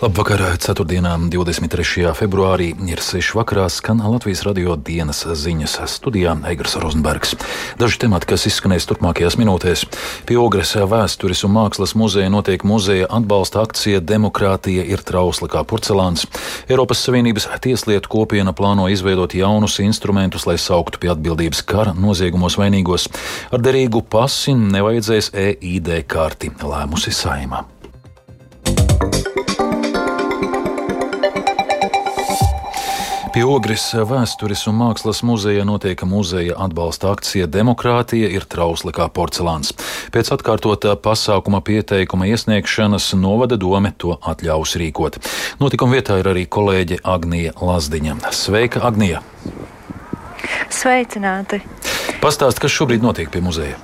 Labvakar, 0.00 0.40
4. 0.56 0.84
23. 1.28 2.06
februārī 2.16 2.70
ir 2.88 3.02
6. 3.04 3.34
vakarā 3.36 3.66
skan 3.68 3.98
Latvijas 4.00 4.40
radio 4.46 4.72
dienas 4.72 5.26
ziņas 5.28 5.74
studijā 5.92 6.32
Eigars 6.48 6.78
Rozenbergs. 6.80 7.34
Daži 7.76 7.98
temati, 8.00 8.30
kas 8.30 8.46
izskanēs 8.48 8.86
turpmākajās 8.88 9.34
minūtēs. 9.36 9.82
Pie 10.24 10.38
Ogres 10.40 10.72
vēstures 10.72 11.44
un 11.44 11.52
mākslas 11.52 11.92
muzeja 11.92 12.30
notiek 12.32 12.64
muzeja 12.64 13.10
atbalsta 13.12 13.60
akcija 13.60 14.00
Demokrātija 14.00 14.86
ir 14.88 15.04
trausla 15.04 15.50
kā 15.52 15.66
porcelāns. 15.68 16.24
Eiropas 16.72 17.02
Savienības 17.04 17.50
tieslietu 17.60 18.08
kopiena 18.08 18.54
plāno 18.56 18.86
izveidot 18.88 19.36
jaunus 19.36 19.76
instrumentus, 19.84 20.46
lai 20.48 20.56
sauktu 20.56 21.02
pie 21.02 21.10
atbildības 21.12 21.60
kara 21.68 21.92
noziegumos 21.92 22.56
vainīgos. 22.56 23.10
Ar 23.52 23.60
derīgu 23.60 24.00
pasi 24.08 24.56
nevajadzēs 24.56 25.34
EID 25.44 25.92
karti, 26.08 26.54
lēmusi 26.64 27.12
saima. 27.12 27.66
Pie 33.30 33.44
Ogres 33.46 33.84
vēstures 33.94 34.64
un 34.66 34.74
mākslas 34.80 35.20
muzeja 35.22 35.62
notiek 35.62 36.00
muzeja 36.02 36.56
atbalsta 36.64 37.12
akcija 37.14 37.46
Demokrātija 37.46 38.26
ir 38.26 38.42
trausla 38.50 38.90
kā 38.96 39.06
porcelāns. 39.06 39.70
Pēc 40.10 40.32
atkārtotā 40.34 40.96
pasākuma 40.98 41.60
pieteikuma 41.62 42.26
iesniegšanas 42.26 43.12
novada 43.20 43.54
dome 43.54 43.92
to 44.02 44.16
atļaus 44.18 44.74
rīkot. 44.82 45.20
Notikuma 45.62 46.00
vietā 46.00 46.18
ir 46.18 46.30
arī 46.32 46.42
kolēģe 46.50 46.98
Agnija 47.06 47.54
Lazdiņa. 47.62 48.18
Sveika, 48.34 48.82
Agnija! 48.90 49.22
Sveicināti! 50.66 51.62
Pastāst, 52.18 52.58
kas 52.58 52.74
šobrīd 52.74 53.06
notiek 53.06 53.30
pie 53.30 53.44
muzeja? 53.46 53.78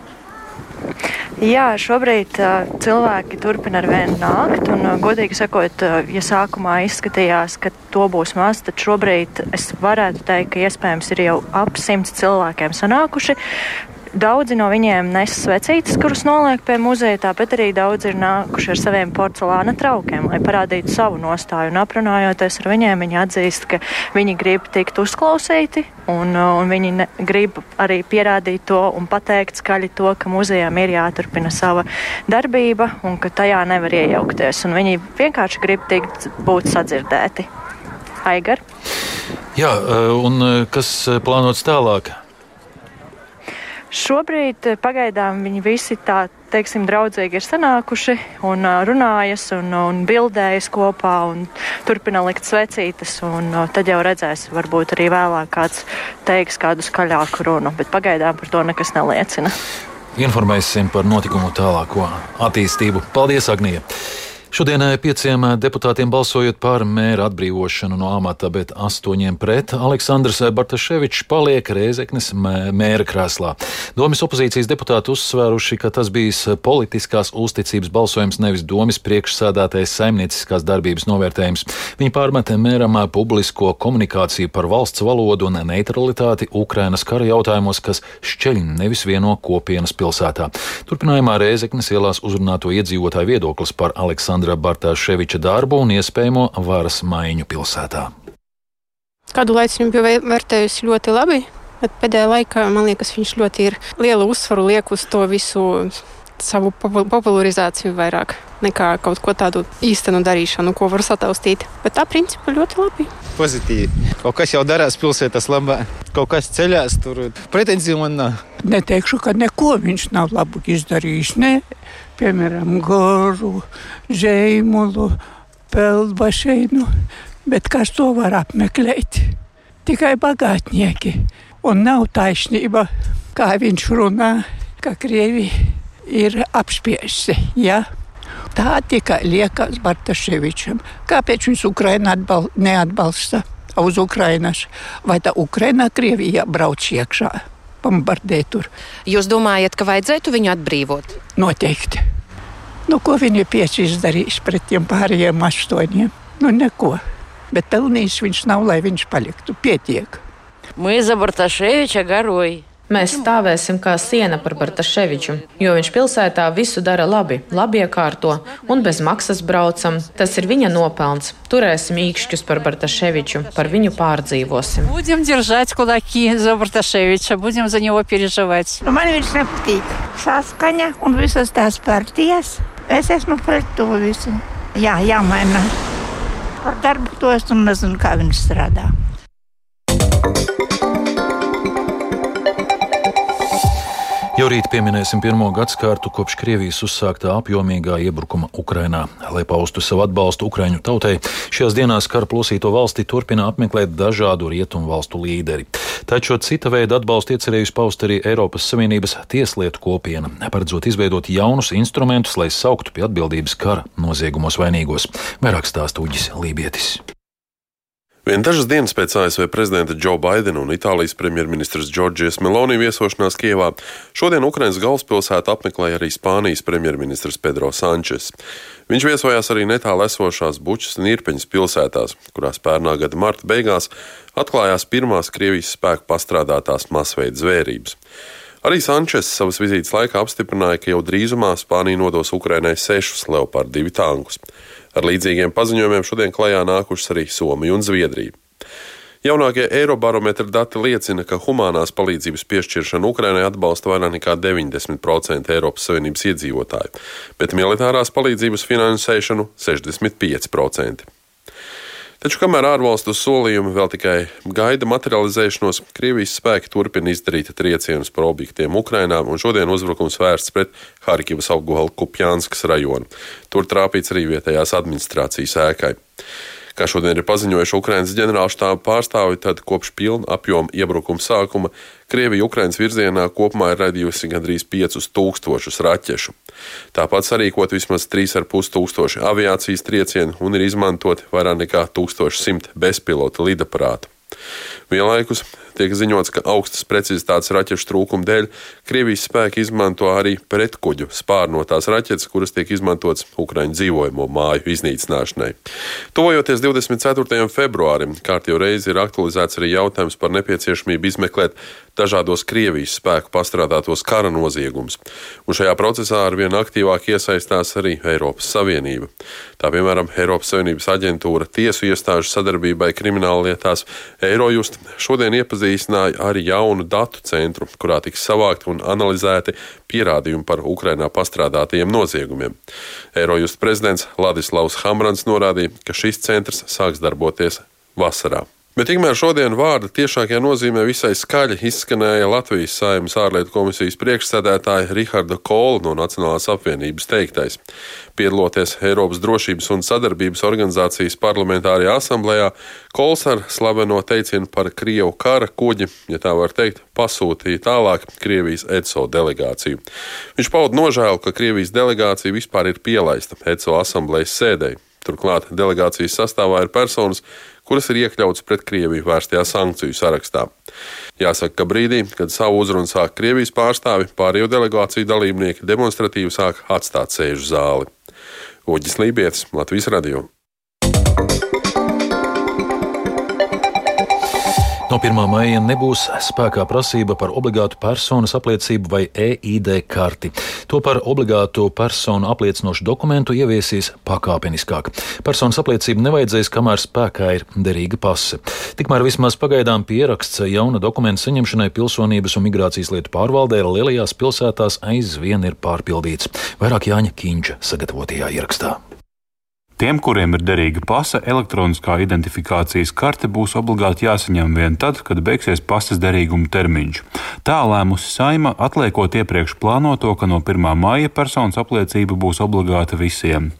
Jā, 1.37 1.75
šobrīd 1.77 2.39
uh, 2.41 2.71
cilvēki 2.81 3.37
turpina 3.43 3.83
ar 3.83 3.87
vienu 3.91 4.15
nākt, 4.17 4.71
un, 4.73 4.87
uh, 4.87 4.95
godīgi 4.97 5.37
sakot, 5.37 5.83
uh, 5.85 5.99
ja 6.09 6.23
sākumā 6.25 6.79
izskatījās, 6.87 7.59
ka 7.61 7.69
to 7.93 8.07
būs 8.09 8.33
maz, 8.39 8.63
tad 8.65 8.81
šobrīd 8.81 9.43
es 9.53 9.69
varētu 9.83 10.25
teikt, 10.25 10.55
ka 10.55 10.63
iespējams 10.65 11.13
ir 11.13 11.23
jau 11.27 11.37
ap 11.53 11.77
simts 11.77 12.17
cilvēkiem 12.17 12.73
sanākuši. 12.79 13.37
Daudzi 14.17 14.57
no 14.57 14.71
viņiem 14.73 15.11
nes 15.13 15.33
svecītes, 15.43 15.99
kuras 16.01 16.23
noliek 16.25 16.63
pie 16.65 16.79
muzeja, 16.81 17.19
tāpat 17.21 17.53
arī 17.53 17.67
daudzi 17.77 18.09
ir 18.09 18.17
nākuši 18.17 18.71
ar 18.73 18.81
saviem 18.81 19.13
porcelāna 19.13 19.75
traukiem, 19.77 20.31
lai 20.31 20.39
parādītu 20.41 20.95
savu 20.95 21.19
nostāju. 21.21 21.75
Un 21.75 21.77
aprunājoties 21.83 22.57
ar 22.63 22.71
viņiem, 22.73 23.05
viņi 23.05 23.21
atzīst, 23.27 23.69
ka 23.69 23.83
viņi 24.17 24.39
grib 24.41 24.71
tikt 24.73 25.03
uzklausīti, 25.05 25.85
un, 26.09 26.33
un 26.33 26.73
viņi 26.73 26.95
ne, 26.97 27.11
grib 27.29 27.61
arī 27.77 28.01
pierādīt 28.09 28.65
to 28.73 28.81
un 28.97 29.05
pateikt 29.11 29.61
skaļi 29.61 29.93
to, 30.01 30.15
ka 30.17 30.33
muzejām 30.33 30.81
ir 30.81 30.97
jāturpina 30.97 31.53
sava 31.53 31.85
darbība 32.25 32.95
un 33.05 33.21
ka 33.21 33.29
tajā 33.29 33.67
nevar 33.69 34.01
iejaukties. 34.01 34.65
Un 34.65 34.81
viņi 34.81 35.01
vienkārši 35.21 35.67
grib 35.69 35.85
tikt 35.93 36.31
būt 36.47 36.73
sadzirdēti. 36.73 37.51
Aigar. 38.27 38.65
Jā, 39.61 39.77
un 40.25 40.65
kas 40.73 41.03
plānots 41.21 41.69
tālāk? 41.69 42.17
Šobrīd 43.97 44.67
pagaidām 44.85 45.39
viņi 45.47 45.63
visi 45.65 45.97
tā, 45.97 46.27
teiksim, 46.53 46.85
draudzīgi 46.89 47.39
ir 47.39 47.45
sanākuši 47.45 48.17
un 48.45 48.67
uh, 48.69 48.83
runājas 48.85 49.47
un, 49.57 49.73
un 49.73 50.03
bildējas 50.09 50.69
kopā 50.75 51.15
un 51.31 51.47
turpina 51.89 52.21
likt 52.27 52.45
svecītes. 52.45 53.15
Un, 53.25 53.49
uh, 53.55 53.65
tad 53.73 53.89
jau 53.89 54.03
redzēs, 54.05 54.51
varbūt 54.53 54.93
arī 54.99 55.09
vēlāk 55.15 55.49
kāds 55.57 55.87
teiks 56.29 56.61
kādu 56.61 56.85
skaļāku 56.85 57.49
runu, 57.49 57.73
bet 57.79 57.89
pagaidām 57.95 58.37
par 58.37 58.53
to 58.53 58.67
nekas 58.69 58.93
neliecina. 58.99 59.55
Informēsim 60.21 60.93
par 60.93 61.09
notikumu 61.09 61.49
tālāko 61.57 62.05
attīstību. 62.51 63.01
Paldies, 63.17 63.49
Agnija! 63.53 63.81
Šodien 64.57 64.81
pieciem 64.97 65.43
deputātiem 65.61 66.09
balsojot 66.09 66.57
par 66.57 66.81
mēra 66.89 67.27
atbrīvošanu 67.29 67.99
no 68.01 68.09
amata, 68.17 68.49
bet 68.49 68.71
astoņiem 68.73 69.35
pret 69.37 69.75
Aleksandrs 69.77 70.39
Bartaševičs 70.57 71.27
paliek 71.29 71.69
Rēzeknes 71.77 72.31
mēra 72.33 73.05
krēslā. 73.05 73.51
Domas 74.01 74.25
opozīcijas 74.25 74.71
deputāti 74.71 75.13
uzsvēruši, 75.13 75.77
ka 75.83 75.91
tas 75.99 76.09
bijis 76.09 76.41
politiskās 76.65 77.35
uzticības 77.37 77.91
balsojums, 77.93 78.39
nevis 78.41 78.65
domas 78.65 78.97
priekšsādātais 79.05 79.93
saimnieciskās 79.93 80.65
darbības 80.65 81.05
novērtējums. 81.11 81.67
Viņi 82.01 82.17
pārmetē 82.17 82.57
mēram 82.57 82.97
publisko 83.13 83.75
komunikāciju 83.77 84.49
par 84.57 84.71
valsts 84.73 85.05
valodu 85.05 85.51
un 85.51 85.61
neutralitāti 85.69 86.49
Ukrainas 86.49 87.05
kara 87.05 87.29
jautājumos, 87.29 87.83
kas 87.85 88.01
šķeļ 88.25 88.65
nevis 88.81 89.05
vieno 89.05 89.37
kopienas 89.37 89.93
pilsētā. 89.93 90.49
Turpinājumā 90.89 91.37
Rēzeknes 91.45 91.93
ielās 91.93 92.25
uzrunāto 92.25 92.73
iedzīvotāju 92.73 93.35
viedoklis 93.35 93.77
par 93.77 93.93
Aleksandru 94.01 94.46
Aleksandra 94.47 94.63
Bartāševiča 94.63 95.41
darbu 95.43 95.81
un 95.83 95.91
iespējamo 95.91 96.53
varas 96.63 97.01
maiņu 97.03 97.47
pilsētā. 97.51 98.13
Kādu 99.35 99.57
laiku 99.57 99.81
viņu 99.81 99.91
bija 99.91 100.21
vērtējusi 100.23 100.87
ļoti 100.87 101.11
labi, 101.11 101.41
bet 101.81 101.91
pēdējā 101.99 102.29
laikā 102.31 102.69
man 102.71 102.87
liekas, 102.87 103.11
viņš 103.17 103.33
ļoti 103.41 103.67
ir 103.67 103.77
lielu 103.99 104.29
uzsvaru 104.31 104.69
liek 104.69 104.93
uz 104.95 105.03
to 105.11 105.25
visu 105.27 105.91
savu 106.39 106.71
popularizāciju 106.71 107.97
vairāk 107.97 108.37
nekā 108.63 108.93
kaut 109.03 109.19
ko 109.25 109.35
tādu 109.35 109.65
īstenu 109.83 110.23
darīšanu, 110.23 110.77
ko 110.77 110.87
var 110.93 111.03
sataustīt. 111.03 111.67
Bet 111.83 111.97
tā 111.99 112.07
principā 112.07 112.55
ļoti 112.55 112.79
labi. 112.79 113.09
Pozitīvi. 113.41 114.15
Kaut 114.23 114.37
kas 114.39 114.55
jau 114.55 114.63
darās 114.69 114.95
pilsētas 115.01 115.51
labā, 115.51 115.83
kaut 116.15 116.31
kas 116.37 116.53
ceļās, 116.55 117.01
tur 117.03 117.27
pretenziju 117.51 117.99
man 118.05 118.21
nav. 118.21 118.45
Neteikšu, 118.67 119.21
ka 119.23 119.33
neko 119.37 119.77
viņš 119.83 120.11
nav 120.17 120.35
labu 120.35 120.63
izdarījis. 120.67 121.37
Ne? 121.41 121.61
piemēram, 122.17 122.79
goru, 122.85 123.61
žēmulu, 124.09 125.11
peldbašeinu, 125.73 126.87
bet 127.49 127.69
kas 127.73 127.93
to 127.97 128.13
var 128.17 128.39
apmeklēt? 128.43 129.21
Tikai 129.87 130.17
bagātnieki. 130.21 131.15
Un 131.67 131.83
nav 131.87 132.07
taisnība, 132.15 132.87
kā 133.37 133.53
viņš 133.61 133.87
runā, 133.99 134.31
ka 134.83 134.95
Krievi 134.99 135.49
ir 136.07 136.41
apspiesti. 136.55 137.37
Ja? 137.59 137.83
Tā 138.57 138.79
tikai 138.89 139.21
liekas 139.27 139.81
Bartaševičam. 139.83 140.81
Kāpēc 141.11 141.51
viņš 141.51 141.67
Ukraiņu 141.69 142.11
atbal 142.15 142.49
neatbalsta 142.57 143.43
uz 143.83 143.99
Ukrainas? 144.01 144.65
Vai 145.07 145.19
tā 145.23 145.35
Ukraina 145.37 145.91
Krievijā 145.91 146.47
brauc 146.49 146.89
iekšā? 146.95 147.56
bombardē 147.86 148.42
tur. 148.50 148.70
Jūs 149.10 149.30
domājat, 149.32 149.76
ka 149.76 149.88
vajadzētu 149.90 150.34
viņu 150.34 150.52
atbrīvot? 150.56 151.16
Noteikti. 151.42 152.04
Nu, 152.90 153.00
ko 153.00 153.16
viņi 153.22 153.44
ir 153.44 153.50
pieci 153.50 153.86
izdarījis 153.86 154.42
pret 154.46 154.66
tiem 154.70 154.86
pārējiem 154.90 155.46
astoņiem? 155.48 156.12
Nu, 156.42 156.52
neko. 156.52 156.98
Bet 157.52 157.68
pelnījis 157.72 158.22
viņš 158.26 158.44
nav, 158.50 158.66
lai 158.68 158.82
viņš 158.84 159.08
paliktu. 159.12 159.56
Pietiek. 159.62 160.20
Мы 160.76 161.02
за 161.04 161.16
Барташевича 161.16 162.04
горой. 162.04 162.64
Mēs 162.92 163.14
stāvēsim 163.16 163.78
kā 163.80 163.94
siena 163.96 164.36
par 164.44 164.58
Bartaševiču, 164.60 165.38
jo 165.64 165.76
viņš 165.78 165.90
pilsētā 165.96 166.50
visu 166.52 166.82
dara 166.84 167.06
labi, 167.08 167.38
labi 167.56 167.80
iekārto 167.86 168.34
un 168.68 168.82
bez 168.84 169.00
maksas 169.00 169.40
braucam. 169.48 170.02
Tas 170.20 170.36
ir 170.42 170.48
viņa 170.50 170.68
nopelns. 170.74 171.32
Turēsim 171.48 172.02
īkšķus 172.02 172.44
par 172.50 172.60
Bartaševiču, 172.66 173.46
par 173.56 173.70
viņu 173.72 173.94
pārdzīvosim. 173.96 174.90
Будем 174.92 175.24
держать 175.24 175.72
кулаки 175.72 176.26
за 176.36 176.58
Bartaševiča, 176.60 177.38
будем 177.38 177.70
за 177.70 177.80
него 177.80 178.04
переживать. 178.04 178.82
Nu, 178.84 178.92
man 178.92 179.08
viņš 179.08 179.32
nepatīk. 179.40 179.94
Saskaņa 180.26 180.90
un 181.08 181.16
visas 181.16 181.56
tās 181.56 181.80
partijas. 181.80 182.58
Es 182.92 183.08
esmu 183.08 183.40
pret 183.46 183.64
to 183.80 183.88
visu. 184.04 184.36
Jā, 184.76 185.00
jāmaina. 185.00 185.64
Par 186.66 186.76
darbu 186.84 187.16
to 187.24 187.32
es 187.32 187.48
nezinu, 187.48 187.96
kā 187.96 188.18
viņš 188.20 188.44
strādā. 188.50 188.92
Jau 194.37 194.51
rīt 194.53 194.67
pieminēsim 194.69 195.23
pirmo 195.25 195.47
gadsimtu 195.57 196.11
kopš 196.13 196.35
Krievijas 196.37 196.83
uzsāktā 196.85 197.31
apjomīgā 197.39 197.97
iebrukuma 198.05 198.51
Ukrainā. 198.53 199.07
Lai 199.33 199.47
paustu 199.49 199.81
savu 199.81 200.03
atbalstu 200.05 200.51
Ukraiņu 200.51 200.83
tautai, 200.85 201.15
šajās 201.49 201.77
dienās 201.79 202.05
kara 202.13 202.29
plosīto 202.29 202.69
valsti 202.75 203.07
turpina 203.09 203.49
apmeklēt 203.49 203.97
dažādu 203.97 204.53
rietumu 204.53 204.93
valstu 204.93 205.23
līderi. 205.25 205.65
Taču 206.05 206.37
cita 206.37 206.69
veida 206.69 207.01
atbalstu 207.01 207.33
iecerējusi 207.33 207.77
paust 207.81 208.05
arī 208.05 208.21
Eiropas 208.29 208.69
Savienības 208.69 209.17
tieslietu 209.33 209.81
kopiena, 209.81 210.29
paredzot 210.53 210.85
izveidot 210.85 211.33
jaunus 211.33 211.73
instrumentus, 211.73 212.37
lai 212.37 212.53
sauktu 212.53 212.93
pie 212.93 213.09
atbildības 213.09 213.57
kara 213.57 213.89
noziegumos 213.97 214.61
vainīgos. 214.61 215.09
Vairāk 215.41 215.65
stāsta 215.65 216.05
Uģis 216.05 216.35
Lībietis. 216.37 216.99
Vien 218.27 218.43
dažas 218.43 218.67
dienas 218.67 218.91
pēc 218.91 219.13
ASV 219.21 219.45
prezidenta 219.55 219.95
Džo 219.95 220.17
Baidena 220.19 220.59
un 220.59 220.73
Itālijas 220.75 221.13
premjerministrs 221.15 221.87
Džordžijas 221.95 222.41
Meloni 222.43 222.75
viesošanās 222.81 223.37
Kievā, 223.39 223.69
šodien 224.19 224.43
Ukrainas 224.43 224.81
galvaspilsētu 224.83 225.53
apmeklēja 225.53 226.01
arī 226.01 226.09
Spānijas 226.11 226.65
premjerministrs 226.67 227.39
Pedro 227.39 227.69
Sančes. 227.71 228.33
Viņš 228.91 229.07
viesojās 229.07 229.53
arī 229.55 229.63
netālu 229.71 230.03
esošās 230.09 230.59
Bučas 230.59 230.99
un 230.99 231.07
Irpeņas 231.13 231.47
pilsētās, 231.53 232.17
kurās 232.35 232.59
pērnā 232.59 232.97
gada 232.99 233.15
marta 233.15 233.47
beigās 233.47 233.87
atklājās 234.35 234.89
pirmās 234.91 235.31
Krievijas 235.31 235.77
spēku 235.79 236.09
pastrādātās 236.11 236.91
masveida 236.91 237.39
zvērības. 237.39 237.95
Arī 238.65 238.81
Sančes 238.81 239.29
savas 239.29 239.61
vizītes 239.61 239.93
laikā 239.95 240.23
apstiprināja, 240.23 240.81
ka 240.81 240.95
jau 240.95 241.03
drīzumā 241.05 241.53
Spānija 241.61 242.01
nodos 242.01 242.33
Ukrainai 242.37 242.77
sešus 242.81 243.27
Leopard 243.29 243.73
2 243.75 243.93
tankus. 243.95 244.41
Ar 244.97 245.05
līdzīgiem 245.05 245.53
paziņojumiem 245.53 246.07
šodien 246.07 246.33
klajā 246.33 246.65
nākušas 246.65 247.13
arī 247.13 247.27
Somija 247.29 247.77
un 247.77 247.85
Zviedrija. 247.85 248.33
Jaunākie 249.27 249.67
Eirobarometra 249.75 250.47
dati 250.47 250.79
liecina, 250.79 251.25
ka 251.27 251.41
humanās 251.43 251.91
palīdzības 251.97 252.45
piešķiršanu 252.47 253.11
Ukrainai 253.11 253.43
atbalsta 253.49 253.91
vairāk 253.91 254.15
nekā 254.15 254.37
90% 254.39 255.51
Eiropas 255.57 255.89
Savienības 255.89 256.27
iedzīvotāju, 256.31 257.05
bet 257.41 257.57
militārās 257.59 258.15
palīdzības 258.15 258.67
finansēšanu 258.71 259.49
65%. 259.59 261.16
Taču 262.23 262.41
kamēr 262.41 262.65
ārvalstu 262.71 263.13
solījumi 263.17 263.75
vēl 263.77 263.91
tikai 263.93 264.17
gaida 264.57 264.89
materializēšanos, 264.89 265.83
Krievijas 265.97 266.37
spēki 266.41 266.71
turpina 266.73 267.13
izdarīt 267.13 267.53
triecienus 267.57 268.13
par 268.15 268.25
objektiem 268.31 268.79
Ukrainā, 268.81 269.21
un 269.21 269.41
šodien 269.41 269.71
uzbrukums 269.73 270.17
vērsts 270.23 270.55
pret 270.57 270.73
Harkivas 271.05 271.51
apgabalu 271.53 271.93
Kupjānskas 271.93 272.65
rajonu. 272.73 273.09
Tur 273.53 273.69
trāpīts 273.69 274.15
arī 274.15 274.25
vietējās 274.33 274.73
administrācijas 274.81 275.59
ēkai. 275.69 275.93
Kā 276.77 276.85
šodien 276.85 277.17
ir 277.17 277.25
paziņojuši 277.25 277.77
Ukraiņas 277.79 278.15
ģenerālštāba 278.19 278.77
pārstāvi, 278.85 279.39
tad 279.41 279.63
kopš 279.65 279.95
pilna 279.97 280.29
apjoma 280.37 280.69
iebrukuma 280.77 281.23
sākuma 281.25 281.71
Krievija 282.13 282.45
Ukraiņas 282.45 282.79
virzienā 282.79 283.25
kopumā 283.33 283.71
ir 283.73 283.81
radījusi 283.81 284.29
gandrīz 284.35 284.67
5000 284.69 285.81
raķešu. 285.89 286.35
Tāpat 286.97 287.29
sarīkot 287.31 287.73
vismaz 287.73 288.05
3,5 288.13 288.73
tūkstoši 288.77 289.25
aviācijas 289.25 289.87
triecienu 289.89 290.37
un 290.45 290.59
ir 290.59 290.67
izmantoti 290.69 291.25
vairāk 291.33 291.65
nekā 291.65 291.87
1100 291.97 292.77
bezpilota 292.77 293.47
lidaparātu. 293.49 294.13
Vienlaikus 294.93 295.43
tiek 295.79 295.95
ziņots, 295.97 296.33
ka 296.35 296.43
augstas 296.49 296.85
precizitātes 296.89 297.53
raķešu 297.55 297.89
trūkuma 297.91 298.27
dēļ 298.27 298.49
Krievijas 298.89 299.27
spēki 299.29 299.63
izmanto 299.65 300.11
arī 300.15 300.37
pretkuģu 300.41 301.11
spārnotās 301.15 301.89
raķetes, 301.93 302.29
kuras 302.33 302.55
tiek 302.57 302.71
izmantotas 302.75 303.27
Ukraiņu 303.39 303.77
dzīvojamo 303.77 304.29
māju 304.33 304.73
iznīcināšanai. 304.75 305.53
Tuvojoties 306.17 306.63
24. 306.65 307.49
februārim, 307.53 308.17
kārtīgi 308.27 308.61
reizi 308.63 308.93
ir 308.93 309.03
aktualizēts 309.03 309.61
arī 309.61 309.73
jautājums 309.75 310.19
par 310.21 310.33
nepieciešamību 310.37 311.13
izmeklēt 311.13 311.59
dažādos 311.97 312.45
Krievijas 312.45 312.97
spēku 313.01 313.33
pastrādātos 313.33 314.05
kara 314.07 314.31
noziegumus, 314.33 314.99
un 315.49 315.57
šajā 315.57 315.73
procesā 315.79 316.27
arvien 316.27 316.55
aktīvāk 316.57 317.09
iesaistās 317.15 317.73
arī 317.81 317.97
Eiropas 318.05 318.49
Savienība. 318.53 319.09
Tā 319.61 319.71
piemēram, 319.73 320.11
Eiropas 320.21 320.53
Savienības 320.53 320.91
aģentūra 320.93 321.49
tiesu 321.49 321.89
iestāžu 321.89 322.29
sadarbībai 322.31 322.93
krimināllietās 322.97 323.87
Eirojust 324.25 324.79
šodien 325.01 325.37
iepazīstināja 325.67 326.21
ar 326.23 326.37
jaunu 326.39 326.85
datu 326.85 327.21
centru, 327.27 327.67
kurā 327.79 328.01
tiks 328.01 328.25
savākti 328.25 328.71
un 328.71 328.81
analizēti 328.81 329.55
pierādījumi 329.91 330.45
par 330.47 330.63
Ukrainā 330.63 331.09
pastrādātajiem 331.11 331.91
noziegumiem. 331.91 332.55
Eirojust 333.15 333.59
prezidents 333.61 334.07
Ladislavs 334.19 334.83
Hamrans 334.85 335.27
norādīja, 335.27 335.73
ka 335.85 335.93
šis 335.93 336.23
centrs 336.23 336.65
sāks 336.67 337.03
darboties 337.03 337.61
vasarā. 337.97 338.47
Bet 338.77 338.91
tikmēr 338.91 339.17
šodien 339.17 339.55
vārda 339.57 339.89
tiešākajā 339.89 340.37
nozīmē 340.45 340.83
visai 340.85 341.15
skaļi 341.17 341.55
izskanēja 341.65 342.27
Latvijas 342.29 342.75
Saimnes 342.77 343.15
ārlietu 343.17 343.49
komisijas 343.55 343.97
priekšsēdētāja 343.97 344.91
Riharda 344.93 345.39
Kola 345.41 345.81
no 345.87 345.95
Nacionālās 345.97 346.45
apvienības 346.53 347.09
teiktais. 347.09 347.57
Piedaloties 348.21 348.75
Eiropas 348.85 349.23
drošības 349.25 349.71
un 349.73 349.87
sadarbības 349.87 350.45
organizācijas 350.45 351.17
parlamentārajā 351.25 351.97
asamblējā, 352.03 352.51
Kols 352.93 353.25
ar 353.33 353.47
slaveno 353.49 354.03
teicienu 354.05 354.53
par 354.53 354.69
Krievu 354.69 355.15
kara 355.17 355.49
kuģi, 355.49 355.89
ja 356.13 356.21
tā 356.21 356.37
var 356.37 356.53
teikt, 356.53 356.85
pasūtīja 357.01 357.65
tālāk 357.71 358.05
Krievijas 358.21 358.69
ECO 358.69 359.07
delegāciju. 359.09 359.81
Viņš 360.37 360.53
pauda 360.53 360.77
nožēlu, 360.77 361.25
ka 361.25 361.33
Krievijas 361.33 361.73
delegācija 361.73 362.37
vispār 362.37 362.75
ir 362.75 362.85
pielaista 362.85 363.41
ECO 363.41 363.81
asamblējas 363.81 364.37
sēdēji. 364.37 364.83
Turklāt 365.07 365.49
delegācijas 365.55 366.19
sastāvā 366.19 366.65
ir 366.65 366.73
personas, 366.75 367.23
kuras 367.67 367.89
ir 367.93 368.03
iekļautas 368.05 368.45
pret 368.47 368.65
Krieviju 368.67 369.07
vērstajā 369.07 369.45
sankciju 369.47 369.97
sarakstā. 369.97 370.47
Jāsaka, 371.23 371.55
ka 371.61 371.69
brīdī, 371.69 372.03
kad 372.19 372.35
savu 372.35 372.63
uzrunu 372.63 372.91
sāk 372.91 373.17
Krievijas 373.19 373.55
pārstāvi, 373.55 374.11
pārējo 374.19 374.51
delegāciju 374.53 375.09
dalībnieki 375.09 375.67
demonstratīvi 375.67 376.35
sāk 376.35 376.65
atstāt 376.69 377.15
sēžu 377.15 377.53
zāli. 377.55 377.93
Uģis 378.67 378.99
Lībijams, 378.99 379.47
Latvijas 379.55 379.93
Radio. 379.95 380.27
No 384.97 385.01
1. 385.05 385.27
maija 385.29 385.59
nebūs 385.61 386.07
spēkā 386.25 386.63
prasība 386.65 387.19
par 387.21 387.29
obligātu 387.37 387.77
personas 387.77 388.33
apliecību 388.39 388.89
vai 388.89 389.01
EID 389.13 389.69
karti. 389.93 390.31
To 390.73 390.81
par 390.81 391.03
obligātu 391.05 391.67
personu 391.69 392.31
apliecinošu 392.33 392.87
dokumentu 392.89 393.37
ieviesīs 393.37 393.91
pakāpeniskāk. 394.09 394.89
Personas 395.21 395.61
apliecību 395.61 396.01
nevajadzēs, 396.01 396.49
kamēr 396.49 396.81
spēkā 396.81 397.29
ir 397.37 397.45
derīga 397.53 398.01
pase. 398.01 398.41
Tikmēr 398.81 399.05
vismaz 399.05 399.37
pagaidām 399.37 399.85
pieraksts 399.85 400.41
jauna 400.49 400.81
dokumenta 400.81 401.27
saņemšanai 401.27 401.69
pilsonības 401.77 402.41
un 402.41 402.49
migrācijas 402.49 402.95
lietu 402.97 403.13
pārvaldē 403.21 403.61
lielajās 403.69 404.17
pilsētās 404.17 404.81
aizvien 404.81 405.45
ir 405.45 405.61
pārpildīts. 405.61 406.33
Vairāk 406.57 406.89
Jāņa 406.89 407.13
Kīņša 407.21 407.61
sagatavotajā 407.61 408.33
ierakstā. 408.41 408.79
Tiem, 409.77 409.99
kuriem 410.01 410.33
ir 410.33 410.41
derīga 410.41 410.81
pasa, 410.89 411.19
elektroniskā 411.21 411.99
identifikācijas 412.01 412.95
karte 412.97 413.29
būs 413.29 413.59
obligāti 413.61 414.07
jāsaņem 414.07 414.55
vien 414.57 414.79
tad, 414.81 415.03
kad 415.05 415.21
beigsies 415.21 415.61
pasas 415.61 416.01
derīguma 416.01 416.49
termiņš. 416.49 417.03
Tā 417.45 417.59
lēmusi 417.69 418.09
Saima, 418.09 418.55
atliekot 418.57 419.19
iepriekš 419.21 419.59
plānoto, 419.61 420.15
ka 420.17 420.31
no 420.33 420.41
1. 420.41 420.71
maija 420.81 421.13
personas 421.13 421.61
apliecība 421.61 422.17
būs 422.17 422.41
obligāta 422.41 422.97
visiem. 422.97 423.51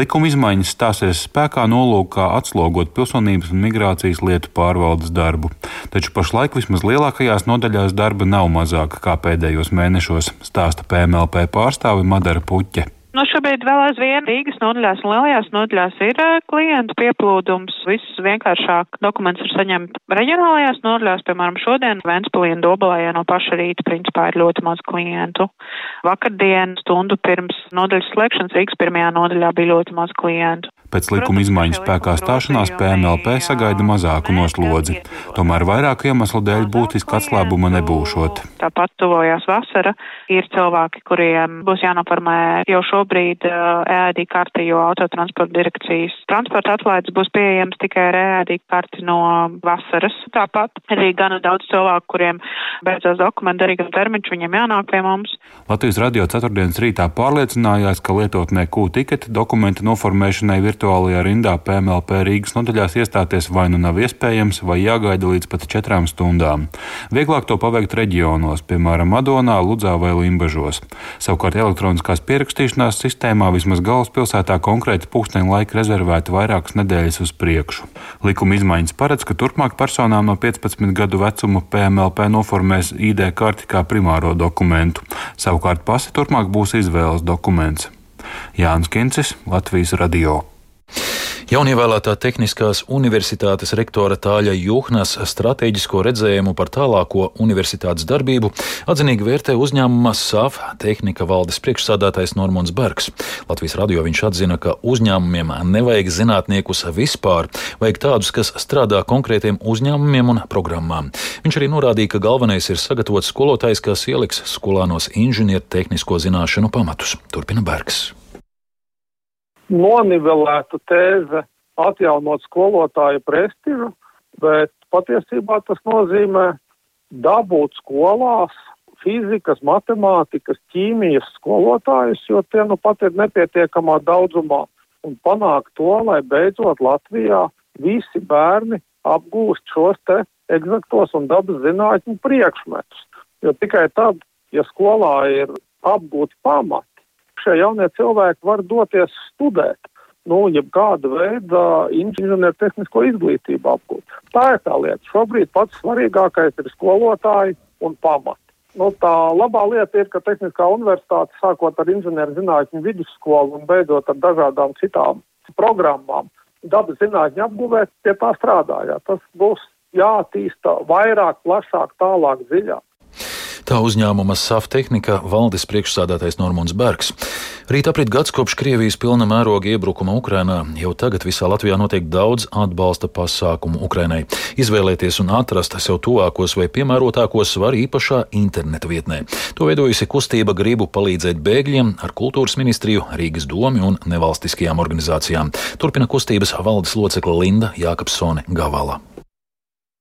Likuma 0.00 0.32
izmaiņas 0.32 0.72
stāsies 0.78 1.26
spēkā 1.28 1.68
nolūkā 1.68 2.32
atslogot 2.38 2.96
pilsonības 2.96 3.52
un 3.52 3.60
migrācijas 3.68 4.24
lietu 4.24 4.56
pārvaldes 4.56 5.12
darbu. 5.12 5.52
Taču 5.92 6.16
pašlaik 6.16 6.56
vismaz 6.56 6.88
lielākajās 6.88 7.44
nodaļās 7.52 7.92
darba 7.92 8.24
nav 8.24 8.48
mazāka 8.48 9.04
kā 9.04 9.20
pēdējos 9.20 9.76
mēnešos, 9.76 10.32
stāsta 10.40 10.88
PMLP 10.88 11.50
pārstāve 11.52 12.00
Madara 12.00 12.40
Puķe. 12.40 12.95
Nu, 13.16 13.22
šobrīd 13.24 13.62
vēl 13.64 13.78
aizvien 13.80 14.26
Rīgas 14.28 14.58
nodaļās 14.60 14.98
un 15.00 15.12
lielajās 15.14 15.46
nodaļās 15.54 16.00
ir 16.04 16.18
klientu 16.52 16.96
pieplūdums. 17.00 17.78
Viss 17.88 18.18
vienkāršāk 18.20 18.98
dokuments 19.00 19.40
ir 19.40 19.48
saņemt 19.54 19.96
reģionālajās 20.12 20.82
nodaļās, 20.84 21.24
piemēram, 21.24 21.56
šodien 21.62 22.04
Ventspilī 22.04 22.52
un 22.58 22.64
Dobalējā 22.66 23.14
no 23.16 23.24
paša 23.24 23.56
rīta 23.56 23.86
principā 23.88 24.28
ir 24.28 24.36
ļoti 24.42 24.66
maz 24.68 24.84
klientu. 24.84 25.48
Vakardien 26.04 26.76
stundu 26.82 27.16
pirms 27.16 27.56
nodaļas 27.78 28.12
slēgšanas 28.12 28.58
Rīgas 28.58 28.76
pirmajā 28.84 29.14
nodaļā 29.16 29.54
bija 29.56 29.72
ļoti 29.72 29.96
maz 29.96 30.12
klientu. 30.20 30.75
Pēc 30.92 31.10
likuma 31.12 31.42
izmaiņu 31.42 31.80
spēkā 31.80 32.16
stāšanās 32.20 32.72
PMLP 32.78 33.38
sagaida 33.44 33.84
mazāku 33.86 34.34
noslodzi. 34.36 35.00
Tomēr 35.36 35.66
vairāku 35.68 36.10
iemeslu 36.10 36.42
dēļ 36.46 36.68
būtiski 36.72 37.18
atslābuma 37.18 37.70
nebūšot. 37.76 38.42
Tāpat 38.62 38.92
tuvojās 39.00 39.46
vasara. 39.48 39.94
Ir 40.32 40.46
cilvēki, 40.54 41.02
kuriem 41.06 41.60
būs 41.66 41.82
jānoformē 41.84 42.64
jau 42.70 42.82
šobrīd 42.86 43.46
EAD 43.46 44.22
karti, 44.30 44.66
jo 44.70 44.80
autotransporta 44.82 45.54
direkcijas 45.54 46.14
transporta 46.30 46.74
atlaides 46.76 47.14
būs 47.14 47.30
pieejams 47.34 47.78
tikai 47.82 48.08
ar 48.10 48.18
EAD 48.22 48.56
karti 48.70 49.04
no 49.06 49.18
vasaras. 49.64 50.16
Tāpat 50.34 50.82
arī 50.94 51.12
gana 51.18 51.38
daudz 51.42 51.68
cilvēku, 51.70 52.08
kuriem 52.14 52.40
beidzās 52.86 53.18
dokumentu 53.20 53.64
derīgam 53.64 53.92
termiņš, 53.94 54.32
viņiem 54.32 54.58
jānāk 54.60 54.90
pie 54.90 55.02
mums. 55.06 55.36
Latvijas 55.70 56.00
radio 56.02 56.26
ceturtdienas 56.30 56.80
rītā 56.82 57.08
pārliecinājās, 57.16 58.02
ka 58.04 58.16
lietotnē 58.18 58.66
Q-tiketi 58.72 59.32
dokumentu 59.34 59.86
noformēšanai 59.86 60.58
virtuālajā 60.76 61.22
rindā 61.24 61.54
PMLP 61.64 62.20
Rīgas 62.26 62.52
nodaļās 62.56 62.96
iestāties 63.00 63.48
vai 63.50 63.68
nu 63.72 63.78
nav 63.80 63.96
iespējams, 63.96 64.60
vai 64.62 64.82
jāgaida 64.82 65.24
līdz 65.24 65.48
pat 65.48 65.64
četrām 65.64 66.04
stundām. 66.06 66.68
Vieglāk 67.10 67.46
to 67.48 67.56
paveikt 67.56 67.94
reģionos, 67.96 68.60
piemēram, 68.68 69.08
Madonā, 69.08 69.56
Ludzā 69.64 69.96
vai 69.96 70.12
Limbažos. 70.12 70.82
Savukārt 71.18 71.56
elektroniskās 71.56 72.20
pierakstīšanās 72.20 73.00
sistēmā 73.00 73.48
vismaz 73.54 73.80
galvaspilsētā 73.80 74.58
konkrēti 74.60 75.08
pūksteni 75.08 75.48
laika 75.48 75.80
rezervēti 75.80 76.34
vairākas 76.34 76.76
nedēļas 76.76 77.22
uz 77.24 77.32
priekšu. 77.32 77.88
Likuma 78.26 78.58
izmaiņas 78.60 78.96
paredz, 79.00 79.24
ka 79.24 79.36
turpmāk 79.38 79.78
personām 79.80 80.28
no 80.28 80.36
15 80.36 80.92
gadu 80.96 81.22
vecuma 81.22 81.64
PMLP 81.64 82.28
noformēs 82.32 82.92
ID 82.92 83.30
karti 83.32 83.70
kā 83.70 83.86
primāro 83.88 84.34
dokumentu. 84.36 85.06
Savukārt 85.40 85.86
pasi 85.88 86.12
turpmāk 86.12 86.52
būs 86.52 86.76
izvēles 86.82 87.24
dokuments. 87.24 87.88
Jānis 88.58 88.90
Kincis, 88.92 89.36
Latvijas 89.46 89.94
Radio. 89.96 90.42
Jaunievēlētā 91.46 92.16
Tehniskās 92.18 92.80
universitātes 92.90 93.70
rektora 93.78 94.16
Tāļa 94.18 94.50
Juhnas 94.58 95.12
strateģisko 95.30 96.00
redzējumu 96.02 96.56
par 96.58 96.72
tālāko 96.74 97.28
universitātes 97.38 98.02
darbību 98.10 98.50
atzinīgi 98.90 99.28
vērtē 99.28 99.54
uzņēmuma 99.54 100.10
SAF 100.18 100.58
tehnika 100.82 101.22
valdes 101.30 101.62
priekšsādātais 101.62 102.34
Normons 102.34 102.74
Bergs. 102.74 103.12
Latvijas 103.46 103.78
radio 103.78 104.02
viņš 104.08 104.24
atzina, 104.26 104.58
ka 104.58 104.74
uzņēmumiem 104.82 105.54
nevajag 105.70 106.10
zinātniekus 106.18 106.82
vispār, 106.98 107.46
vajag 107.78 108.02
tādus, 108.08 108.34
kas 108.34 108.50
strādā 108.58 109.06
konkrētiem 109.06 109.62
uzņēmumiem 109.62 110.34
un 110.34 110.44
programmām. 110.50 111.14
Viņš 111.46 111.62
arī 111.62 111.70
norādīja, 111.70 112.16
ka 112.16 112.24
galvenais 112.26 112.72
ir 112.74 112.82
sagatavot 112.82 113.22
skolotājs, 113.22 113.86
kas 113.86 114.08
ieliks 114.10 114.42
skolānos 114.50 115.12
inženieru 115.14 115.62
tehnisko 115.62 116.18
zināšanu 116.26 116.74
pamatus. 116.74 117.20
Turpina 117.30 117.62
Bergs 117.62 118.08
nonivelētu 119.72 120.80
tēze 120.88 121.42
atjaunot 121.76 122.44
skolotāju 122.46 123.22
prestižu, 123.26 123.90
bet 124.40 124.72
patiesībā 124.94 125.60
tas 125.66 125.80
nozīmē 125.88 126.52
dabūt 127.10 127.76
skolās 127.80 128.54
fizikas, 129.02 129.60
matemātikas, 129.62 130.58
ķīmijas 130.72 131.26
skolotājus, 131.36 132.22
jo 132.30 132.42
tie 132.50 132.64
nu 132.66 132.78
pat 132.80 133.02
ir 133.06 133.14
nepietiekamā 133.18 134.00
daudzumā, 134.06 134.64
un 135.06 135.18
panākt 135.26 135.70
to, 135.78 135.92
lai 136.08 136.22
beidzot 136.26 136.80
Latvijā 136.82 137.46
visi 137.82 138.22
bērni 138.30 138.80
apgūst 139.06 139.62
šos 139.70 140.00
te 140.08 140.22
egzaktos 140.52 141.14
un 141.18 141.28
dabas 141.30 141.62
zinātņu 141.62 142.16
priekšmetus. 142.24 143.06
Jo 143.44 143.52
tikai 143.60 143.86
tad, 143.94 144.18
ja 144.54 144.64
skolā 144.66 145.14
ir 145.30 145.52
apgūti 145.86 146.34
pamati, 146.46 146.95
šie 147.42 147.58
jaunie 147.60 147.88
cilvēki 147.98 148.46
var 148.46 148.62
doties 148.62 149.12
studēt. 149.32 149.78
Nu, 150.26 150.48
ja 150.50 150.62
kāda 150.74 151.06
veida 151.12 151.60
inženieru 151.94 152.50
tehnisko 152.58 153.04
izglītību 153.12 153.76
apgūt. 153.76 154.16
Tā 154.34 154.48
ir 154.56 154.64
tā 154.66 154.74
lieta. 154.82 155.12
Šobrīd 155.12 155.52
pats 155.54 155.78
svarīgākais 155.78 156.58
ir 156.58 156.72
skolotāji 156.72 157.54
un 157.86 157.94
pamati. 158.02 158.42
Nu, 158.76 158.90
tā 159.00 159.12
labā 159.32 159.62
lieta 159.70 160.02
ir, 160.02 160.08
ka 160.12 160.20
Tehniskā 160.20 160.66
universitāte, 160.68 161.32
sākot 161.40 161.78
ar 161.80 161.88
inženieru 161.88 162.34
zinātņu 162.36 162.82
vidusskolu 162.84 163.56
un 163.56 163.64
beidzot 163.70 164.10
ar 164.12 164.18
dažādām 164.20 164.74
citām 164.80 165.22
programmām, 165.56 166.28
dabas 166.66 166.98
zinātņu 167.00 167.46
apguvē 167.46 167.86
pie 168.04 168.12
tā 168.20 168.34
strādājāt. 168.36 169.00
Tas 169.08 169.22
būs 169.40 169.62
jātīsta 169.96 170.76
vairāk, 170.90 171.40
plašāk, 171.46 171.94
tālāk, 172.02 172.44
dziļāk. 172.50 172.84
Tā 173.66 173.80
uzņēmuma 173.82 174.36
SAF 174.38 174.68
tehnika 174.70 175.16
valdes 175.26 175.64
priekšsādātais 175.66 176.36
Normons 176.38 176.70
Bergs. 176.70 177.08
Rīt 177.66 177.88
aprit 177.90 178.06
gads 178.06 178.30
kopš 178.30 178.54
Krievijas 178.60 178.94
pilna 179.02 179.26
mēroga 179.26 179.72
iebrukuma 179.72 180.14
Ukrainā. 180.14 180.60
Jau 180.78 180.92
tagad 180.94 181.26
visā 181.26 181.48
Latvijā 181.50 181.74
notiek 181.74 182.06
daudz 182.06 182.46
atbalsta 182.54 183.10
pasākumu 183.10 183.82
Ukrainai. 183.82 184.20
Izvēlēties 184.54 185.18
un 185.24 185.34
atrast 185.34 185.74
sev 185.82 185.98
tuvākos 186.06 186.54
vai 186.54 186.68
piemērotākos 186.70 187.56
var 187.58 187.74
īpašā 187.74 188.22
interneta 188.38 188.86
vietnē. 188.86 189.24
To 189.58 189.66
veidojusi 189.66 190.06
kustība 190.14 190.54
gribu 190.54 190.86
palīdzēt 190.86 191.42
bēgļiem 191.42 191.96
ar 192.06 192.14
kultūras 192.14 192.54
ministriju, 192.62 193.08
Rīgas 193.18 193.50
domu 193.50 193.82
un 193.90 193.98
nevalstiskajām 194.06 194.78
organizācijām. 194.78 195.50
Turpina 195.82 196.06
kustības 196.06 196.54
valdes 196.62 196.94
locekla 196.94 197.34
Linda 197.42 197.74
Jākapsone 197.74 198.46
Gavala. 198.46 199.02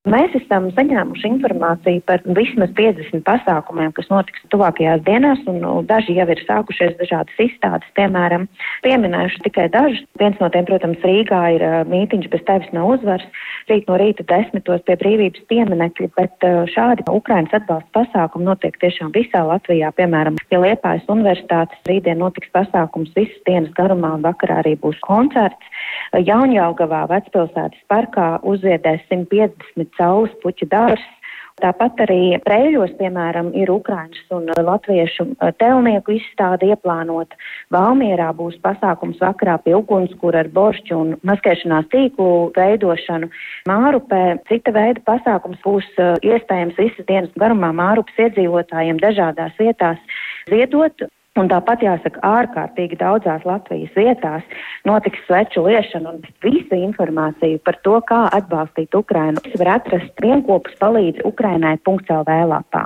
Mēs 0.05 0.35
esam 0.37 0.67
saņēmuši 0.77 1.25
informāciju 1.31 2.03
par 2.05 2.21
vismaz 2.37 2.69
50 2.77 3.23
pasākumiem, 3.25 3.89
kas 3.97 4.05
notiks 4.11 4.43
tuvākajās 4.53 5.01
dienās, 5.07 5.39
un 5.49 5.57
nu, 5.63 5.71
daži 5.89 6.13
jau 6.19 6.27
ir 6.29 6.43
sākušies 6.45 6.93
dažādas 6.99 7.39
izstādes, 7.41 7.89
piemēram, 7.97 8.45
pieminējuši 8.85 9.41
tikai 9.47 9.65
dažus. 9.73 10.03
Viens 10.21 10.37
no 10.37 10.51
tiem, 10.53 10.67
protams, 10.69 11.01
Rīgā 11.01 11.39
ir 11.55 11.65
mītiņš 11.89 12.29
bez 12.35 12.43
tevis 12.45 12.69
nav 12.77 12.91
uzvars, 12.93 13.25
rīt 13.71 13.89
no 13.89 13.97
rīta 13.97 14.27
desmitos 14.29 14.83
pie 14.85 14.93
brīvības 15.01 15.47
pieminekļi, 15.49 16.11
bet 16.19 16.47
šādi 16.75 17.07
Ukrainas 17.09 17.57
atbalsta 17.57 17.89
pasākumi 17.97 18.45
notiek 18.45 18.77
tiešām 18.85 19.09
visā 19.17 19.41
Latvijā, 19.49 19.89
piemēram, 19.97 20.37
pie 20.53 20.61
Liepājas 20.61 21.09
universitātes 21.09 21.81
rītdien 21.89 22.21
notiks 22.21 22.53
pasākums 22.53 23.09
visas 23.17 23.41
dienas 23.49 23.73
garumā 23.73 24.13
un 24.19 24.29
vakarā 24.29 24.61
arī 24.61 24.77
būs 24.85 25.01
koncerts. 25.09 25.73
Jaunjaugavā 26.13 27.07
vecpilsētas 27.09 27.81
parkā 27.89 28.35
uzviedēs 28.45 29.01
150 29.09 29.94
saules 29.97 30.33
puķu 30.43 30.69
dārzs. 30.71 31.11
Tāpat 31.63 32.01
arī 32.03 32.35
Prēļos, 32.43 32.97
piemēram, 32.99 33.53
ir 33.55 33.69
Ukraiņas 33.71 34.33
un 34.35 34.49
latviešu 34.67 35.23
telnieku 35.55 36.17
izstāde 36.17 36.67
ieplānota. 36.67 37.37
Valmierā 37.71 38.33
būs 38.35 38.57
pasākums 38.65 39.21
vakarā 39.23 39.55
pie 39.63 39.77
ugunskura 39.77 40.43
ar 40.43 40.51
boršķu 40.57 40.99
un 40.99 41.15
maskēšanās 41.23 41.87
tīklu 41.95 42.51
veidošanu. 42.59 43.31
Mārupē 43.71 44.21
cita 44.51 44.75
veida 44.75 44.99
pasākums 45.07 45.63
būs 45.63 45.87
iespējams 46.27 46.75
visas 46.81 47.07
dienas 47.07 47.31
garumā 47.39 47.71
Mārupas 47.79 48.19
iedzīvotājiem 48.27 48.99
dažādās 48.99 49.55
vietās 49.61 50.19
ziedot 50.51 51.07
Un 51.35 51.49
tāpat 51.51 51.81
jāsaka, 51.83 52.21
ārkārtīgi 52.23 52.95
daudzās 52.95 53.43
Latvijas 53.43 53.91
vietās 53.97 54.43
notiks 54.87 55.19
sveču 55.27 55.65
liešana 55.65 56.13
un 56.13 56.21
visa 56.45 56.79
informācija 56.79 57.59
par 57.67 57.75
to, 57.83 57.97
kā 58.07 58.21
atbalstīt 58.37 58.95
Ukrainu, 58.95 59.43
var 59.59 59.73
atrast 59.73 60.23
vienkopus 60.23 60.77
palīdz 60.79 61.25
Ukrainai.lv 61.27 62.39
lapā. 62.53 62.85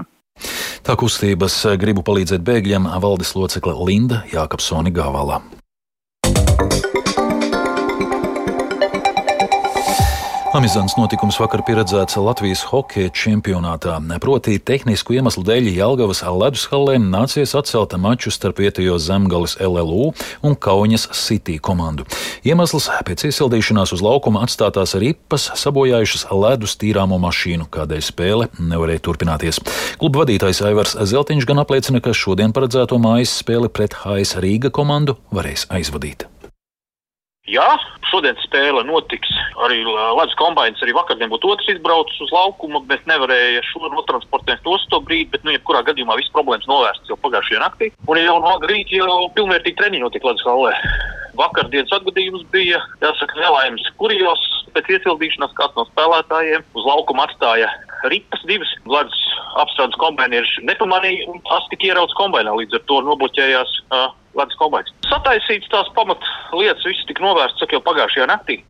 Tā 0.81 0.95
kustības 0.97 1.61
gribu 1.77 2.01
palīdzēt 2.07 2.41
bēgļiem 2.41 2.89
valdes 3.03 3.35
locekle 3.37 3.75
Linda 3.85 4.23
Jākapsoni 4.33 4.95
Gāvalā. 4.95 5.43
Amizants 10.49 10.95
notikums 10.97 11.35
vakar 11.37 11.61
pieredzēts 11.61 12.15
Latvijas 12.17 12.63
hokeja 12.65 13.11
čempionātā. 13.13 13.99
Proti, 14.17 14.55
tehnisku 14.57 15.13
iemeslu 15.13 15.43
dēļ 15.45 15.67
Jelgavas 15.75 16.23
ledus 16.25 16.63
hallē 16.71 16.95
nācies 16.97 17.53
atcelt 17.53 17.93
maču 18.01 18.33
starp 18.33 18.57
vietējo 18.63 18.95
zemgales 18.97 19.59
LLU 19.61 20.07
un 20.41 20.55
Kaunas 20.57 21.05
City 21.13 21.59
komandu. 21.61 22.07
Iemesls 22.41 22.89
pēc 23.05 23.27
iesildīšanās 23.29 23.93
uz 23.93 24.01
laukuma 24.01 24.41
atstātās 24.47 24.95
ripas 24.97 25.51
sabojājušas 25.53 26.25
ledus 26.33 26.73
tīrāmo 26.81 27.21
mašīnu, 27.21 27.69
kādēļ 27.69 28.03
spēle 28.09 28.49
nevarēja 28.57 29.05
turpināties. 29.05 29.61
Kluba 30.01 30.23
vadītājs 30.23 30.63
Aivars 30.65 30.97
Zeltiņš 30.97 31.45
gan 31.45 31.61
apliecina, 31.61 32.01
ka 32.01 32.17
šodien 32.17 32.57
paredzēto 32.57 32.97
mājas 32.97 33.37
spēli 33.43 33.69
pret 33.69 34.01
HS 34.01 34.41
Rīga 34.41 34.73
komandu 34.73 35.19
varēs 35.29 35.69
aizvadīt. 35.69 36.25
Jā, 37.49 37.65
šodien 38.11 38.37
spēle 38.43 38.83
notiks. 38.85 39.29
Arī 39.65 39.81
Latvijas 39.87 40.37
kombinācijas 40.37 40.85
arī 40.85 40.93
vakardien 40.97 41.31
būtu 41.31 41.49
otrs 41.49 41.71
izbraucis 41.73 42.21
uz 42.25 42.33
laukumu, 42.35 42.83
bet 42.89 43.07
nevarēja 43.09 43.63
šo 43.71 43.89
notransportēt 43.89 44.61
tos 44.65 44.85
to 44.91 45.01
brīdi. 45.05 45.31
Bet, 45.33 45.45
nu, 45.47 45.55
jebkurā 45.55 45.81
gadījumā 45.87 46.19
viss 46.19 46.33
problēmas 46.35 46.69
novērstas 46.69 47.09
jau 47.09 47.17
pagājušajā 47.23 47.63
naktī. 47.63 47.89
Un 48.05 48.21
jau 48.21 48.37
no 48.43 48.57
rīta 48.69 48.99
jau 49.01 49.23
pilnvērtīgi 49.37 49.81
treniņi 49.81 50.05
notika 50.05 50.29
Latvijas 50.29 50.51
hallē. 50.51 50.75
Vakardienas 51.37 51.93
atgadījums 51.95 52.45
bija, 52.53 52.79
jāsaka, 53.03 53.37
nelaimes 53.41 53.85
kurijos. 54.01 54.45
Pēc 54.73 54.89
iesildīšanās 54.93 55.53
kāds 55.57 55.77
no 55.77 55.85
spēlētājiem 55.89 56.65
uz 56.77 56.85
laukuma 56.85 57.25
atstāja 57.25 57.69
ripas 58.11 58.43
divas. 58.49 58.71
Latvijas 58.85 59.25
apstrādes 59.63 59.97
kombinācijas 60.01 60.51
nepamanīja 60.69 61.27
un 61.31 61.41
tas 61.49 61.65
tika 61.73 61.89
ierauts 61.89 62.15
kombinācijā. 62.19 62.57
Līdz 62.61 62.79
ar 62.79 62.83
to 62.91 62.99
nobloķējās 63.09 63.75
uh, 63.89 64.09
Latvijas 64.37 64.61
kombinācijas. 64.61 64.97
Sataisīts 65.09 65.71
tās 65.73 65.89
pamatlietas, 65.97 66.85
viss 66.85 67.09
tika 67.09 67.25
novērsts 67.25 67.65
jau 67.69 67.81
pagājušajā 67.89 68.29
naktī. 68.29 68.61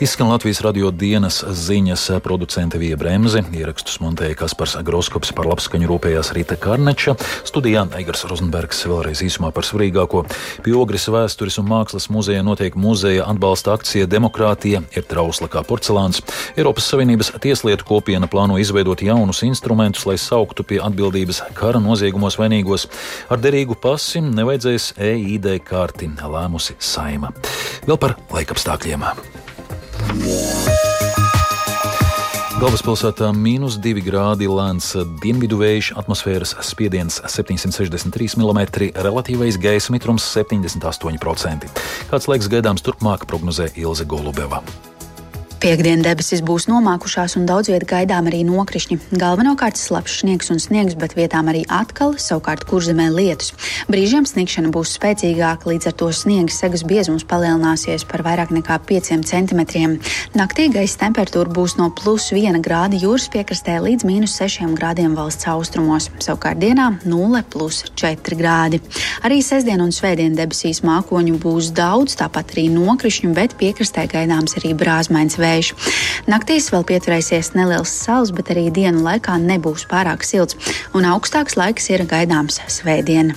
Izskan 0.00 0.28
Latvijas 0.28 0.58
radio 0.60 0.90
dienas 0.90 1.38
ziņas 1.40 2.10
producente 2.20 2.76
Vija 2.78 2.98
Bremse, 3.00 3.40
ierakstus 3.56 3.96
montēja 4.04 4.36
Kaspars 4.36 4.74
Groskops 4.84 5.30
par 5.32 5.48
labskaņu 5.48 5.88
rūpējās 5.88 6.34
Rīta 6.36 6.58
Karneča, 6.60 7.14
studijā 7.48 7.86
Eigars 7.96 8.26
Rozenbergs 8.28 8.82
vēlreiz 8.84 9.22
īsumā 9.24 9.54
par 9.56 9.64
svarīgāko. 9.64 10.26
Pie 10.66 10.74
Ogres 10.76 11.08
vēstures 11.08 11.56
un 11.62 11.70
mākslas 11.70 12.10
muzeja 12.12 12.44
notiek 12.44 12.76
muzeja 12.76 13.24
atbalsta 13.24 13.72
akcija 13.72 14.10
Demokrātija 14.12 14.82
ir 14.92 15.08
trausla 15.08 15.48
kā 15.48 15.64
porcelāns. 15.64 16.20
Eiropas 16.60 16.90
Savienības 16.92 17.32
tieslietu 17.40 17.88
kopiena 17.88 18.28
plāno 18.28 18.60
izveidot 18.60 19.00
jaunus 19.00 19.40
instrumentus, 19.48 20.04
lai 20.04 20.18
sauktu 20.20 20.60
pie 20.68 20.82
atbildības 20.84 21.40
kara 21.56 21.80
noziegumos 21.80 22.36
vainīgos. 22.36 22.84
Ar 23.32 23.40
derīgu 23.40 23.80
pasi 23.80 24.20
nevajadzēs 24.28 24.92
EID 25.00 25.54
karti, 25.64 26.12
lēmusi 26.20 26.76
Saima. 26.84 27.32
Vēl 27.88 27.96
par 27.96 28.18
laikapstākļiem. 28.36 29.08
Galvaspilsētā 32.56 33.28
mīnus 33.36 33.76
2 33.84 34.00
grādi 34.00 34.46
lēns 34.48 34.94
dienvidu 35.20 35.58
vējš, 35.60 35.90
atmosfēras 36.00 36.54
spiediens 36.64 37.20
763 37.20 38.38
mm, 38.40 38.64
relatīvais 39.04 39.60
gaisa 39.60 39.92
mitrums 39.92 40.24
78%. 40.32 41.68
Kāds 42.08 42.32
laiks 42.32 42.48
gaidāms 42.48 42.84
turpmāk 42.86 43.28
prognozē 43.28 43.68
Ilze 43.76 44.08
Golubeva. 44.08 44.64
Piektdien 45.56 46.02
debesis 46.04 46.42
būs 46.44 46.66
nomākušās 46.68 47.38
un 47.38 47.46
daudz 47.48 47.70
vietā 47.72 47.86
gaidām 47.88 48.26
arī 48.28 48.42
nokrišņi. 48.44 48.98
Galvenokārt 49.16 49.78
slapjš 49.80 50.18
sniegs 50.20 50.50
un 50.52 50.58
sniegs, 50.60 50.96
bet 51.00 51.14
vietām 51.16 51.48
arī 51.48 51.62
atkal, 51.72 52.12
savukārt 52.20 52.66
kurzemē 52.68 53.06
lietus. 53.14 53.54
Brīžiem 53.88 54.26
sniegšana 54.28 54.68
būs 54.74 54.92
spēcīgāka, 54.98 55.70
līdz 55.70 55.88
ar 55.88 55.94
to 55.96 56.10
sniega 56.12 56.52
segas 56.52 56.84
biezums 56.84 57.24
palielināsies 57.24 58.04
par 58.04 58.24
vairāk 58.26 58.52
nekā 58.52 58.76
5 58.90 59.24
cm. 59.24 59.62
Naktī 60.36 60.66
gaisa 60.74 61.00
temperatūra 61.06 61.48
būs 61.56 61.78
no 61.80 61.88
plus 61.88 62.28
1 62.36 62.60
grāda 62.60 63.00
jūras 63.00 63.30
piekrastē 63.32 63.78
līdz 63.80 64.04
mīnus 64.04 64.36
6 64.36 64.76
grādiem 64.76 65.16
valsts 65.16 65.48
austrumos. 65.48 66.10
Savukārt 66.20 66.60
dienā 66.60 66.90
0 67.08 67.42
plus 67.48 67.80
4 67.96 68.36
grādi. 68.36 68.82
Arī 69.24 69.40
sestdien 69.40 69.80
un 69.80 69.88
svētdien 69.88 70.36
debesīs 70.36 70.84
mākoņu 70.84 71.40
būs 71.40 71.72
daudz, 71.72 72.20
tāpat 72.20 72.52
arī 72.52 72.68
nokrišņu, 72.76 73.32
bet 73.32 73.56
piekrastē 73.56 74.04
gaidāms 74.12 74.60
arī 74.60 74.76
brāzmains 74.76 75.40
vējš. 75.46 75.72
Naktīs 76.30 76.70
vēl 76.74 76.86
pieturēsies 76.90 77.54
neliels 77.56 77.94
sals, 78.04 78.34
bet 78.36 78.52
arī 78.54 78.68
dienu 78.74 79.04
laikā 79.06 79.38
nebūs 79.42 79.86
pārāk 79.90 80.26
silts, 80.26 80.58
un 80.96 81.08
augstāks 81.08 81.58
laiks 81.60 81.90
ir 81.94 82.06
gaidāms 82.10 82.62
svētdien. 82.78 83.36